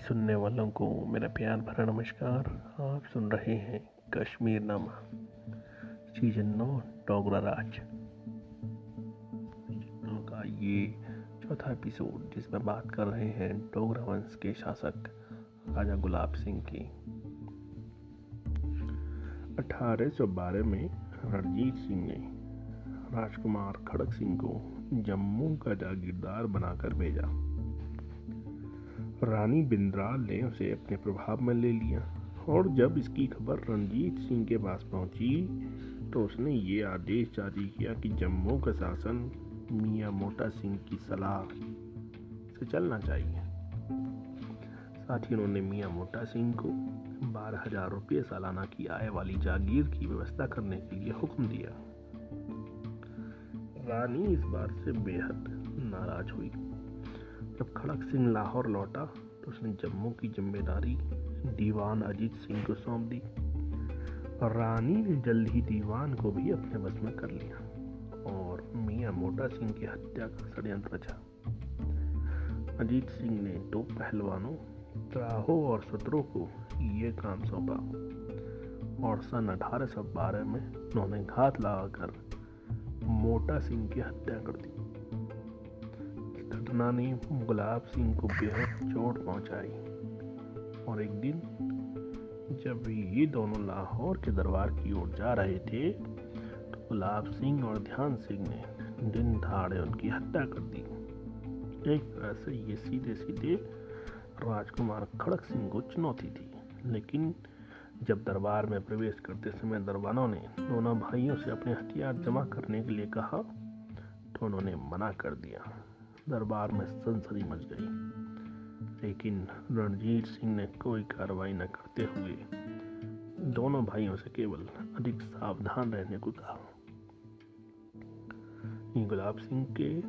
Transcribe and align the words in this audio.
सुनने 0.00 0.34
वालों 0.34 0.70
को 0.70 1.06
मेरा 1.06 1.28
प्यार 1.28 1.56
भरा 1.56 1.84
नमस्कार। 1.84 2.38
आप 2.80 3.02
सुन 3.12 3.30
रहे 3.30 3.54
हैं 3.54 3.90
कश्मीर 4.16 4.60
नामा 4.60 4.92
सीज़न 6.10 6.46
नौ, 6.46 6.82
डोगरा 7.08 7.38
राज। 7.38 7.80
का 10.28 10.42
ये 10.46 10.94
चौथा 11.42 11.72
एपिसोड 11.72 12.34
जिसमें 12.34 12.64
बात 12.64 12.90
कर 12.90 13.06
रहे 13.06 13.28
हैं 13.28 13.58
डोगरा 13.58 14.04
वंश 14.04 14.34
के 14.42 14.54
शासक 14.54 14.94
राजा 15.68 15.94
गुलाब 15.96 16.32
सिंह 16.32 16.66
की। 16.74 16.84
1812 19.62 20.64
में 20.64 20.90
रणजीत 21.24 21.74
सिंह 21.74 22.06
ने 22.06 22.28
राजकुमार 23.16 23.72
खड़क 23.72 24.12
सिंह 24.12 24.38
को 24.44 24.76
जम्मू 24.92 25.56
का 25.56 25.74
जागीरदार 25.74 26.46
बनाकर 26.46 26.94
भेजा। 26.94 27.59
रानी 29.24 29.62
बिंद्राल 29.62 30.20
ने 30.20 30.40
उसे 30.42 30.70
अपने 30.72 30.96
प्रभाव 30.96 31.40
में 31.40 31.54
ले 31.54 31.72
लिया 31.72 32.00
और 32.48 32.68
जब 32.68 32.98
इसकी 32.98 33.26
खबर 33.26 33.58
रणजीत 33.70 34.18
सिंह 34.18 34.44
के 34.46 34.56
पास 34.56 34.84
पहुँची 34.92 35.46
तो 36.10 36.24
उसने 36.24 36.54
ये 36.54 36.82
आदेश 36.82 37.28
जारी 37.28 37.66
किया 37.68 37.94
कि 37.94 38.08
जम्मू 38.08 38.58
का 38.58 38.72
शासन 38.72 39.30
मियाँ 39.72 40.10
मोटा 40.10 40.48
सिंह 40.48 40.76
की 40.88 40.96
सलाह 40.96 41.42
से 42.58 42.66
चलना 42.66 42.98
चाहिए। 42.98 43.42
साथ 45.00 45.30
ही 45.30 45.34
उन्होंने 45.34 45.60
मियाँ 45.60 45.90
मोटा 45.90 46.24
सिंह 46.24 46.52
को 46.54 46.68
बारह 47.28 47.62
हज़ार 47.66 47.90
रुपये 47.90 48.22
सालाना 48.22 48.64
की 48.64 48.86
आय 48.86 49.08
वाली 49.08 49.34
जागीर 49.34 49.86
की 49.86 50.06
व्यवस्था 50.06 50.46
करने 50.46 50.76
के 50.76 50.96
लिए 50.96 51.12
हुक्म 51.12 51.48
दिया। 51.48 51.70
रानी 53.88 54.32
इस 54.32 54.40
बात 54.40 54.72
से 54.84 54.92
बेहद 54.92 55.44
नाराज़ 55.84 56.30
हुई। 56.30 56.50
जब 57.60 57.72
खड़क 57.76 58.02
सिंह 58.02 58.32
लाहौर 58.32 58.66
लौटा 58.66 59.04
तो 59.44 59.50
उसने 59.50 59.70
जम्मू 59.72 60.10
की 60.10 60.28
ज़िम्मेदारी, 60.28 60.96
दीवान 61.56 62.02
अजीत 62.02 62.34
सिंह 62.34 62.64
को 62.64 62.74
सौंप 62.74 63.00
दी 63.00 63.18
और 64.38 64.52
रानी 64.52 64.94
ने 64.96 65.16
जल्द 65.16 65.48
ही 65.48 65.62
दीवान 65.62 66.14
को 66.14 66.30
भी 66.30 66.50
अपने 66.50 66.78
बस 66.78 67.00
में 67.02 67.16
कर 67.16 67.30
लिया 67.30 67.56
और 68.32 68.72
मियाँ 68.76 69.12
मोटा 69.12 69.48
सिंह 69.48 69.70
की 69.70 69.86
हत्या 69.86 70.26
का 70.26 70.50
षडयंत्र 70.50 70.94
रचा। 70.94 71.20
अजीत 72.80 73.10
सिंह 73.10 73.42
ने 73.42 73.52
दो 73.52 73.82
पहलवानों, 73.82 74.54
त्राहो 75.10 75.66
और 75.66 75.82
सत्रों 75.82 76.22
को 76.22 76.50
ये 76.80 77.12
काम 77.12 77.44
सौंपा 77.44 77.78
और 79.08 79.22
सन 79.22 79.48
1812 79.48 80.44
में 80.44 80.74
उन्होंने 80.74 81.24
घात 81.24 81.60
लगाकर 81.60 82.12
मोटा 83.04 83.58
सिंह 83.58 83.88
की 83.88 84.00
हत्या 84.00 84.38
कर 84.38 84.52
दी। 84.52 84.79
घटना 86.50 86.90
ने 86.90 87.06
गुलाब 87.44 87.82
सिंह 87.84 88.18
को 88.20 88.28
बेहद 88.28 88.90
चोट 88.92 89.24
पहुंचाई। 89.24 89.72
और 90.84 91.02
एक 91.02 91.10
दिन, 91.10 91.40
जब 92.64 92.88
ये 92.88 93.26
दोनों 93.26 93.66
लाहौर 93.66 94.18
के 94.18 94.30
दरबार 94.30 94.70
की 94.70 94.92
ओर 94.92 95.08
जा 95.08 95.32
रहे 95.32 95.58
थे 95.58 95.90
तो 95.92 96.86
गुलाब 96.88 97.30
सिंह 97.30 97.64
और 97.64 97.78
ध्यान 97.78 98.16
सिंह 98.16 98.48
ने 98.48 98.62
दिन 99.10 99.38
धाड़े 99.40 99.78
उनकी 99.78 100.08
हत्या 100.08 100.44
कर 100.46 100.62
दी। 100.62 100.80
एक 101.92 102.02
तरह 102.02 102.32
से 102.32 102.54
ये 102.70 102.76
सीधे 102.76 103.14
सीधे 103.14 103.54
राजकुमार 104.44 105.06
खड़क 105.20 105.44
सिंह 105.44 105.68
को 105.68 105.80
चुनौती 105.80 106.30
थी। 106.30 106.50
लेकिन 106.86 107.34
जब 108.02 108.22
दरबार 108.24 108.66
में 108.66 108.80
प्रवेश 108.80 109.20
करते 109.20 109.50
समय 109.50 109.80
दरबारों 109.80 110.26
ने 110.28 110.42
दोनों 110.60 110.98
भाइयों 111.00 111.36
से 111.36 111.50
अपने 111.50 111.72
हथियार 111.72 112.16
जमा 112.16 112.44
करने 112.44 112.82
के 112.82 112.90
लिए 112.90 113.06
कहा 113.06 113.42
तो 114.32 114.46
उन्होंने 114.46 114.74
मना 114.90 115.12
कर 115.12 115.34
दिया। 115.36 115.64
दरबार 116.28 116.72
में 116.72 117.00
सनसनी 117.00 117.42
मच 117.42 117.68
गई। 117.72 118.10
लेकिन 119.06 119.48
रणजीत 119.70 120.26
सिंह 120.26 120.56
ने 120.56 120.66
कोई 120.66 121.02
कार्रवाई 121.02 121.52
न 121.52 121.66
करते 121.66 122.02
हुए 122.02 122.38
दोनों 123.52 123.84
भाइयों 123.84 124.16
से 124.16 124.30
केवल 124.30 124.66
अधिक 124.96 125.22
सावधान 125.22 125.92
रहने 125.92 126.18
को 126.18 126.30
कहा। 126.30 126.58
गुलाब 129.04 129.38
सिंह 129.38 129.66
के 129.80 130.02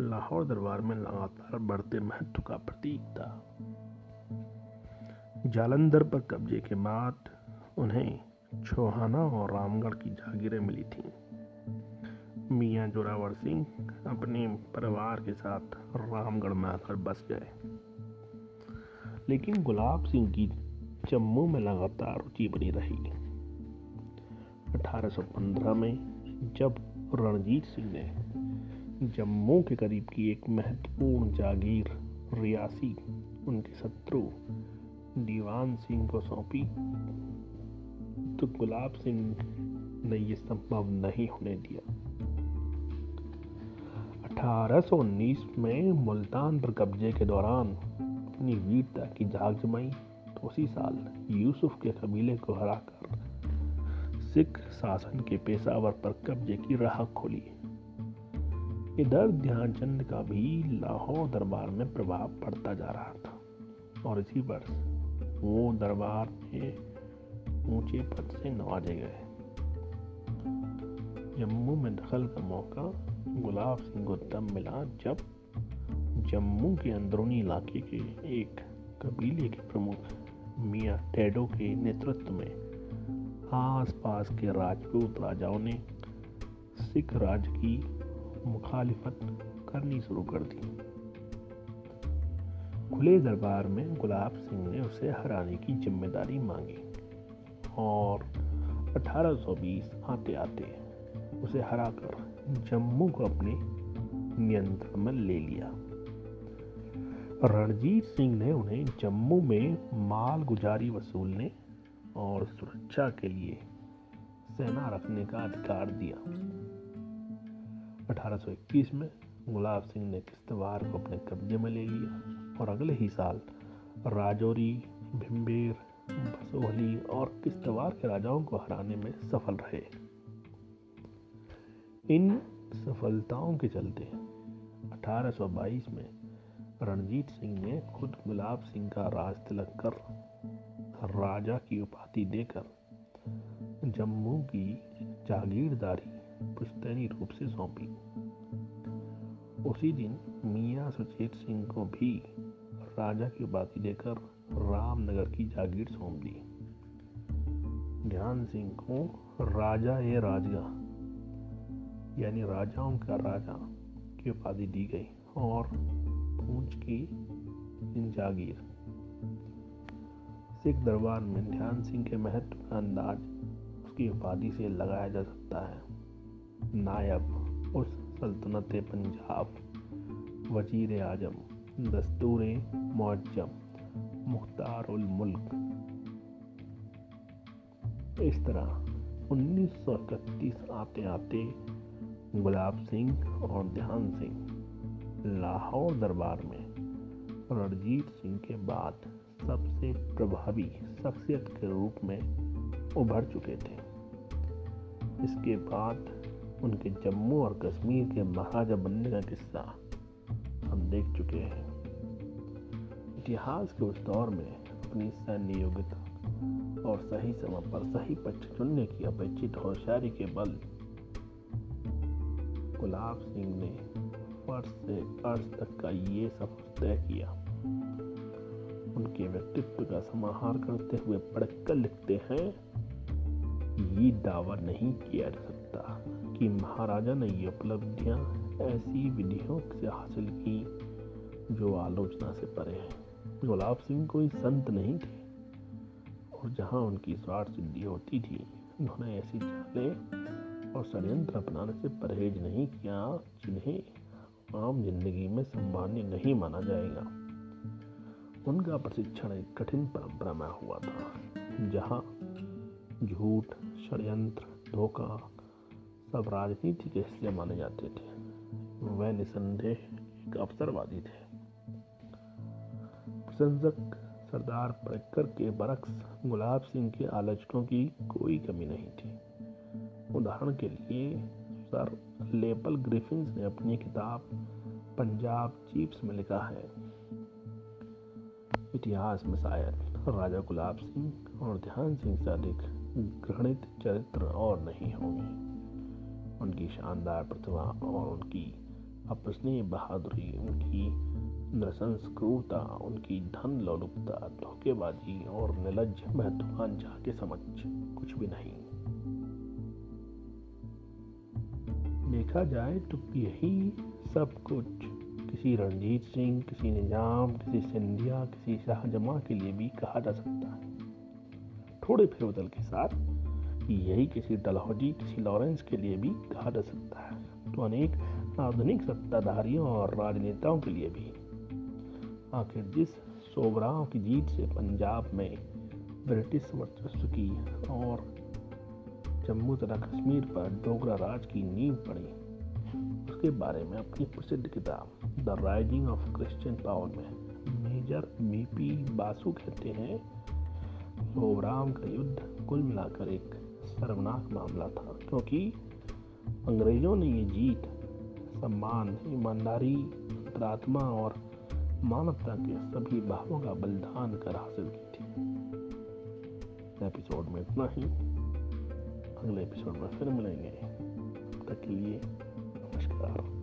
लाहौर 0.00 0.44
दरबार 0.44 0.80
में 0.80 0.96
लगातार 0.96 1.58
बढ़ते 1.58 2.00
महत्व 2.00 2.42
का 2.42 2.56
प्रतीक 2.56 3.00
था। 3.00 3.56
जालंधर 5.46 6.02
पर 6.02 6.20
कब्जे 6.20 6.60
के 6.60 6.74
बाद 6.74 7.14
उन्हें 7.78 8.20
छोहाना 8.64 9.18
और 9.18 9.52
रामगढ़ 9.52 9.94
की 9.94 10.10
जागीरें 10.10 10.60
मिली 10.60 10.84
थीं। 10.84 11.25
मियाँ 12.52 12.88
जोरावर 12.88 13.32
सिंह 13.32 13.66
अपने 14.06 14.46
परिवार 14.48 15.20
के 15.20 15.32
साथ 15.32 15.60
रामगढ़ 15.96 16.52
में 16.52 16.68
आकर 16.68 16.96
बस 16.96 17.24
गए। 17.32 17.68
लेकिन 19.28 19.62
गुलाब 19.62 20.04
सिंह 20.04 20.30
की 20.30 20.46
जम्मू 21.10 21.46
में 21.46 21.60
लगातार 21.60 22.22
रुचि 22.22 22.48
बनी 22.48 22.70
रही। 22.70 23.10
1815 24.72 25.74
में 25.74 25.98
जब 26.56 26.74
रणजीत 27.14 27.64
सिंह 27.64 27.90
ने 27.92 28.16
जम्मू 29.08 29.62
के 29.62 29.76
करीब 29.76 30.04
की 30.04 30.30
एक 30.30 30.48
महत्वपूर्ण 30.48 31.32
जागीर 31.32 31.90
रियासी, 32.34 32.96
उनके 33.48 33.72
शत्रु 33.72 34.22
दीवान 35.18 35.76
सिंह 35.76 36.08
को 36.08 36.20
सौंपी 36.20 36.62
तो 38.36 38.46
गुलाब 38.46 38.92
सिंह 38.92 39.36
ने 40.10 40.16
यह 40.16 40.34
संभव 40.34 40.90
नहीं 40.90 41.28
होने 41.28 41.54
दिया। 41.54 41.94
1819 44.36 45.38
में 45.58 45.92
मुल्तान 45.92 46.60
पर 46.60 46.70
कब्जे 46.70 47.12
के 47.12 47.24
दौरान 47.24 47.68
अपनी 48.26 48.54
वीरता 48.54 49.04
की 49.04 49.24
झाग 49.24 49.56
जमाई। 49.56 49.90
तो 50.34 50.46
उसी 50.46 50.66
साल 50.66 50.98
यूसुफ 51.30 51.78
के 51.82 51.90
कबीले 51.90 52.36
को 52.36 52.52
हराकर 52.52 53.18
सिख 54.20 54.58
शासन 54.58 55.20
के 55.20 55.36
पेशावर 55.36 55.90
पर 55.90 56.12
कब्जे 56.26 56.56
की 56.56 56.76
राह 56.76 57.04
खोली। 57.04 57.42
इधर 59.02 59.28
ध्यानचंद 59.28 60.02
का 60.02 60.22
भी 60.22 60.78
लाहौर 60.80 61.28
दरबार 61.28 61.70
में 61.70 61.92
प्रभाव 61.94 62.28
पड़ता 62.28 62.74
जा 62.74 62.86
रहा 62.86 63.14
था 63.26 63.40
और 64.08 64.20
इसी 64.20 64.40
वर्ष 64.40 64.70
वो 65.42 65.72
दरबार 65.72 66.28
में 66.28 66.76
ऊँचे 67.66 68.00
पद 68.00 68.28
से 68.42 68.50
नवाजे 68.50 68.96
गए। 68.96 69.20
जम्मू 71.38 71.76
में 71.76 71.96
दखल 71.96 72.26
का 72.26 72.40
मौका 72.40 73.15
गुलाब 73.28 73.78
सिंह 73.78 74.04
को 74.04 74.16
तब 74.16 74.50
मिला 74.50 74.84
जब 74.84 75.16
जम्मू 76.30 76.76
के 76.76 76.90
अंदरूनी 76.90 77.40
इलाके 77.40 77.80
के 77.80 77.96
एक 78.40 78.60
कबीले 79.02 79.48
के 79.48 79.68
प्रमुख 79.68 79.96
मियाँ 80.58 81.12
टेडो 81.14 81.44
के 81.46 81.74
नेतृत्व 81.74 82.32
में 82.32 82.66
आसपास 83.52 84.28
के 84.30 84.46
राजपूत 84.46 85.14
राजाओं 85.20 85.58
ने 85.58 85.82
सिख 86.80 87.12
राज 87.12 87.48
की 87.48 87.76
मुखालिफत 88.46 89.18
करनी 89.68 90.00
शुरू 90.00 90.22
कर 90.22 90.38
दी। 90.38 90.76
खुले 92.96 93.18
दरबार 93.20 93.66
में 93.66 93.94
गुलाब 93.94 94.32
सिंह 94.32 94.68
ने 94.68 94.80
उसे 94.80 95.08
हराने 95.08 95.56
की 95.56 95.74
ज़िम्मेदारी 95.74 96.38
मांगी 96.38 96.78
और 97.78 98.24
1820 98.92 100.10
आते 100.10 100.34
आते 100.34 100.64
उसे 101.40 101.58
हराकर 101.58 102.35
जम्मू 102.48 103.08
को 103.08 103.24
अपने 103.24 103.52
नियंत्रण 104.44 105.00
में 105.02 105.12
ले 105.12 105.38
लिया। 105.38 105.70
रणजीत 107.44 108.04
सिंह 108.04 108.36
ने 108.36 108.52
उन्हें 108.52 108.84
जम्मू 108.84 109.40
में 109.40 109.88
माल 109.94 110.42
गुजारी 110.42 110.90
वसूलने 110.90 111.52
और 112.16 112.44
सुरक्षा 112.44 113.10
के 113.10 113.28
लिए 113.28 113.58
सेना 114.52 114.88
रखने 114.88 115.26
का 115.26 115.38
अधिकार 115.38 115.90
दिया। 115.90 116.16
1821 118.10 118.94
में 118.94 119.10
गुलाब 119.48 119.82
सिंह 119.82 120.10
ने 120.10 120.20
किश्तवार 120.20 120.90
को 120.90 120.98
अपने 120.98 121.18
कब्जे 121.18 121.56
में 121.56 121.70
ले 121.70 121.82
लिया 121.82 122.22
और 122.60 122.68
अगले 122.68 122.92
ही 122.92 123.08
साल 123.08 123.40
राजौरी 124.06 124.82
भिम्बेर 125.14 125.76
बसोहली 126.10 126.98
और 126.98 127.40
किश्तवार 127.44 127.90
के 127.90 128.08
राजाओं 128.08 128.44
को 128.44 128.56
हराने 128.56 128.96
में 128.96 129.12
सफल 129.12 129.54
रहे। 129.54 130.05
इन 132.10 132.42
सफलताओं 132.74 133.58
के 133.58 133.68
चलते 133.68 134.04
1822 134.88 135.88
में 135.90 136.08
रणजीत 136.82 137.30
सिंह 137.30 137.66
ने 137.66 137.82
खुद 137.94 138.10
गुलाब 138.26 138.60
सिंह 138.60 138.88
का 138.88 139.08
राज 139.08 139.34
तिलक 139.36 139.72
कर 139.86 139.90
राजा 141.06 141.58
की 141.58 141.80
उपाधि 141.80 142.24
देकर 142.24 142.76
जम्मू 143.84 144.42
की 144.42 144.82
जागीरदारी 145.04 146.10
पुश्तैनी 146.54 147.06
रूप 147.06 147.28
से 147.28 147.48
सौंपी। 147.48 147.86
उसी 149.62 149.92
दिन 149.92 150.18
मियाँ 150.44 150.90
सुचेत 150.90 151.34
सिंह 151.34 151.66
को 151.66 151.84
भी 151.84 152.22
राजा 152.74 153.28
की 153.28 153.44
उपाधि 153.44 153.80
देकर 153.80 154.12
रामनगर 154.52 155.30
की 155.30 155.44
जागीर 155.44 155.88
सौंप 155.88 156.12
दी। 156.12 156.42
ध्यान 158.08 158.44
सिंह 158.44 158.70
को 158.70 159.06
राजा 159.40 159.98
ए 159.98 160.14
राजगा 160.14 160.85
यानी 162.18 162.42
राजाओं 162.42 162.98
का 162.98 163.16
राजा 163.16 163.54
की 164.22 164.30
उपाधि 164.30 164.66
दी 164.66 164.84
गई 164.84 165.06
और 165.36 165.68
पूंछ 166.40 166.74
की 166.74 167.08
जागीर। 168.10 168.56
सिख 170.62 170.76
दरबार 170.76 171.20
में 171.20 171.50
ध्यान 171.50 171.82
सिंह 171.82 172.04
के 172.04 172.16
महत्व 172.16 172.58
का 172.58 172.76
अंदाज 172.76 173.18
उसकी 173.84 174.08
उपाधि 174.08 174.50
से 174.50 174.68
लगाया 174.68 175.08
जा 175.08 175.22
सकता 175.22 175.66
है। 175.66 175.82
नायब 176.74 177.22
उस 177.76 177.88
सल्तनत 178.20 178.68
पंजाब, 178.74 179.54
वज़ीर 180.50 181.02
आज़म, 181.02 181.34
दस्तूर 181.90 182.42
मुअज्जम 182.74 183.48
मुख्तार 184.30 184.86
मुल्क। 184.90 185.48
इस 188.22 188.44
तरह 188.46 188.86
उन्नीस 189.30 190.68
आते 190.70 191.04
आते 191.04 191.42
गुलाब 192.42 192.78
सिंह 192.78 193.28
और 193.28 193.64
ध्यान 193.64 194.10
सिंह, 194.10 194.46
लाहौर 195.40 195.94
दरबार 195.96 196.42
में 196.44 196.74
रणजीत 197.52 198.04
सिंह 198.04 198.38
के 198.38 198.56
बाद 198.56 198.94
सबसे 199.46 199.92
प्रभावी 200.16 200.70
शख्सियत 201.02 201.48
के 201.60 201.66
रूप 201.66 201.94
में 202.04 202.18
उभर 202.94 203.24
चुके 203.24 203.56
थे। 203.56 203.76
इसके 205.24 205.56
बाद 205.56 206.08
उनके 206.64 206.90
जम्मू 206.90 207.42
और 207.42 207.58
कश्मीर 207.64 208.04
के 208.04 208.22
महाराजा 208.22 208.76
बनने 208.76 209.10
का 209.10 209.20
किस्सा 209.20 209.74
हम 210.64 210.80
देख 210.80 211.16
चुके 211.16 211.38
हैं। 211.38 211.66
इतिहास 213.18 213.72
के 213.72 213.84
उस 213.84 213.98
दौर 213.98 214.30
में 214.30 214.64
अपनी 214.64 215.10
सैन्य 215.10 215.60
योग्यता 215.60 215.96
और 216.90 216.98
सही 216.98 217.32
समय 217.32 217.60
पर 217.60 217.84
सही 217.84 218.14
पक्ष 218.14 218.56
चुनने 218.58 218.86
की 218.86 219.04
अपेक्षित 219.04 219.56
होशियारी 219.56 220.10
के 220.10 220.26
बल 220.26 220.58
गुलाब 222.80 223.20
सिंह 223.20 223.56
ने 223.56 223.70
फर्श 224.46 224.68
से 224.86 224.96
अर्श 225.28 225.44
तक 225.60 225.76
का 225.80 225.90
ये 225.90 226.28
सब 226.28 226.56
तय 226.80 226.96
किया। 227.08 227.30
उनके 228.96 229.28
व्यक्तित्व 229.28 229.84
का 229.84 230.00
समाहार 230.00 230.58
करते 230.58 230.96
हुए 231.06 231.18
पढ़कर 231.18 231.74
लिखते 231.74 232.20
हैं, 232.30 232.46
ये 233.96 234.10
दावा 234.10 234.54
नहीं 234.56 234.92
किया 234.92 235.28
जा 235.30 235.40
सकता 235.40 236.02
कि 236.38 236.48
महाराजा 236.48 237.14
ने 237.14 237.26
ये 237.26 237.46
उपलब्धियाँ 237.46 238.18
ऐसी 238.62 239.10
विधियों 239.10 239.58
से 239.60 239.86
हासिल 239.86 240.28
की 240.38 240.58
जो 241.54 241.74
आलोचना 241.74 242.32
से 242.32 242.46
परे 242.46 242.72
है। 242.72 242.88
गुलाब 243.44 243.76
सिंह 243.76 244.06
कोई 244.06 244.28
संत 244.28 244.70
नहीं 244.70 244.98
थे 244.98 245.14
और 246.38 246.50
जहाँ 246.50 246.80
उनकी 246.80 247.14
स्वार्थ 247.16 247.50
सिद्धि 247.50 247.82
होती 247.82 248.20
थी, 248.20 248.46
उन्होंने 248.80 249.16
ऐसी 249.18 249.38
चाले 249.38 249.90
और 250.76 250.84
षड्यंत्र 250.84 251.36
अपनाने 251.36 251.72
से 251.72 251.88
परहेज 251.88 252.42
नहीं 252.42 252.66
किया 252.66 252.96
जिन्हें 253.44 253.82
आम 254.56 254.82
ज़िंदगी 254.82 255.28
में 255.28 255.42
संभावनीय 255.42 256.02
नहीं 256.02 256.34
माना 256.34 256.60
जाएगा। 256.60 257.00
उनका 258.46 258.76
प्रशिक्षण 258.76 259.32
एक 259.32 259.54
कठिन 259.58 259.86
परंपरा 259.86 260.32
में 260.32 260.48
हुआ 260.48 260.78
था, 260.78 261.12
जहाँ 261.70 262.00
झूठ, 263.04 263.44
षड्यंत्र, 263.86 264.44
धोखा 264.72 265.30
सब 266.12 266.28
राजनीति 266.28 266.90
के 266.90 267.00
हिस्से 267.00 267.30
माने 267.30 267.56
जाते 267.56 267.88
थे। 267.88 268.14
वह 268.86 269.12
निसंदेह 269.12 269.78
एक 270.28 270.36
अवसरवादी 270.36 271.00
थे। 271.00 271.24
प्रशंसक 273.26 273.96
सरदार 274.32 274.72
परेकर 274.84 275.22
के 275.22 275.50
बरक्स 275.50 275.90
गुलाब 276.26 276.60
सिंह 276.60 276.90
के 276.90 277.04
आलोचकों 277.06 277.64
की 277.64 277.84
कोई 278.08 278.38
कमी 278.38 278.66
नहीं 278.66 278.90
थी। 278.90 279.18
उदाहरण 280.14 280.54
के 280.54 280.68
लिए, 280.68 281.28
सर 281.66 281.98
लेपल 282.34 282.76
ग्रिफिन्स 282.76 283.36
ने 283.36 283.42
अपनी 283.44 283.76
किताब 283.76 284.20
पंजाब 284.98 285.50
चीप्स 285.50 286.04
में 286.04 286.16
लिखा 286.16 286.38
है। 286.38 286.70
इतिहास 288.74 289.26
में 289.26 289.38
शायद 289.42 289.74
राजा 290.08 290.38
गुलाब 290.38 290.76
सिंह 290.76 291.12
और 291.42 291.58
ध्यान 291.58 291.96
सिंह 291.96 292.24
से 292.24 292.30
अधिक 292.30 292.56
घृणित 293.30 293.60
चरित्र 293.82 294.24
और 294.24 294.60
नहीं 294.60 294.94
होंगे। 294.94 295.46
उनकी 296.42 296.68
शानदार 296.68 297.24
प्रतिभा 297.24 297.80
और 297.82 298.08
उनकी 298.08 298.66
अपसनीय 299.10 299.62
बहादुरी, 299.62 300.38
उनकी 300.38 300.88
नृशंस 301.58 302.06
उनकी 302.82 303.20
धन 303.20 303.50
लोलुपता 303.50 304.28
धोखेबाजी 304.28 305.26
और 305.26 305.58
निलज 305.58 306.04
महत्वाकांक्षा 306.16 306.98
के 307.04 307.12
समझ 307.12 307.38
कुछ 307.94 308.18
भी 308.18 308.26
नहीं। 308.26 308.65
देखा 312.16 312.44
जाए 312.44 312.78
तो 312.78 312.98
यही 313.16 313.72
सब 314.14 314.42
कुछ। 314.42 314.66
किसी 315.30 315.56
रणजीत 315.56 316.02
सिंह, 316.02 316.40
किसी 316.40 316.70
निज़ाम, 316.70 317.32
किसी 317.32 317.60
सिंधिया, 317.60 318.24
किसी 318.24 318.58
शाहजमा 318.58 319.18
के 319.18 319.34
लिए 319.34 319.52
भी 319.52 319.68
कहा 319.68 320.00
जा 320.00 320.12
सकता 320.12 320.48
है। 320.48 320.76
थोड़े 321.78 322.06
फेरबदल 322.06 322.46
के 322.46 322.62
साथ 322.62 322.88
यही 323.70 324.06
किसी 324.06 324.36
डलहौजी, 324.36 324.92
किसी 324.92 325.22
लॉरेंस 325.22 325.62
के 325.62 325.76
लिए 325.76 325.96
भी 325.96 326.08
कहा 326.08 326.50
जा 326.50 326.60
सकता 326.60 327.00
है। 327.00 327.22
तो 327.52 327.62
अनेक 327.62 327.90
आधुनिक 328.40 328.82
सत्ताधारियों 328.82 329.68
और 329.68 329.94
राजनेताओं 329.94 330.60
के 330.60 330.70
लिए 330.70 330.88
भी। 330.88 331.12
आखिर 332.34 332.64
जिस 332.64 332.88
सोबराव 333.34 333.84
की 333.84 333.98
जीत 333.98 334.28
से 334.28 334.46
पंजाब 334.46 335.10
में 335.14 335.36
ब्रिटिश 336.06 336.50
वर्चस्व 336.54 337.08
की 337.08 337.30
और 337.66 338.15
जम्मू 339.26 339.56
तथा 339.56 339.76
कश्मीर 339.76 340.24
पर 340.26 340.50
डोगरा 340.64 340.94
राज 340.94 341.26
की 341.26 341.42
नींव 341.42 341.74
पड़ी। 341.88 342.08
उसके 343.10 343.30
बारे 343.30 343.62
में 343.64 343.76
अपनी 343.78 344.04
प्रसिद्ध 344.04 344.46
किताब 344.48 345.08
the 345.20 345.36
rising 345.40 345.88
of 345.88 346.12
Christian 346.12 346.54
power 346.54 346.88
में 346.88 347.10
मेजर 347.64 348.08
बीपी 348.20 348.70
बासु 348.94 349.32
कहते 349.32 349.68
हैं 349.68 349.98
सोबराम 351.06 351.72
का 351.72 351.88
युद्ध 351.88 352.46
कुल 352.48 352.62
मिलाकर 352.62 353.08
एक 353.08 353.34
शर्मनाक 353.68 354.28
मामला 354.32 354.68
था, 354.68 354.98
क्योंकि 355.08 355.52
अंग्रेज़ों 356.48 356.96
ने 356.96 357.06
ये 357.06 357.24
जीत 357.24 357.62
सम्मान, 358.36 358.96
ईमानदारी 359.08 359.74
अंतरात्मा 359.74 360.80
और 360.80 361.14
मानवता 361.84 362.34
के 362.36 362.56
सभी 362.72 363.00
भावों 363.00 363.40
का 363.40 363.52
बलिदान 363.54 364.14
कर 364.16 364.36
हासिल 364.36 364.68
की 364.68 364.84
थी। 364.92 365.04
एपिसोड 366.86 367.28
में 367.28 367.40
इतना 367.40 367.66
ही। 367.72 367.84
अगले 369.26 369.42
एपिसोड 369.42 369.76
में 369.76 369.88
फिर 369.88 370.08
मिलेंगे। 370.08 370.50
तक 371.46 371.60
के 371.60 371.70
लिए 371.70 372.00
नमस्कार। 372.04 373.35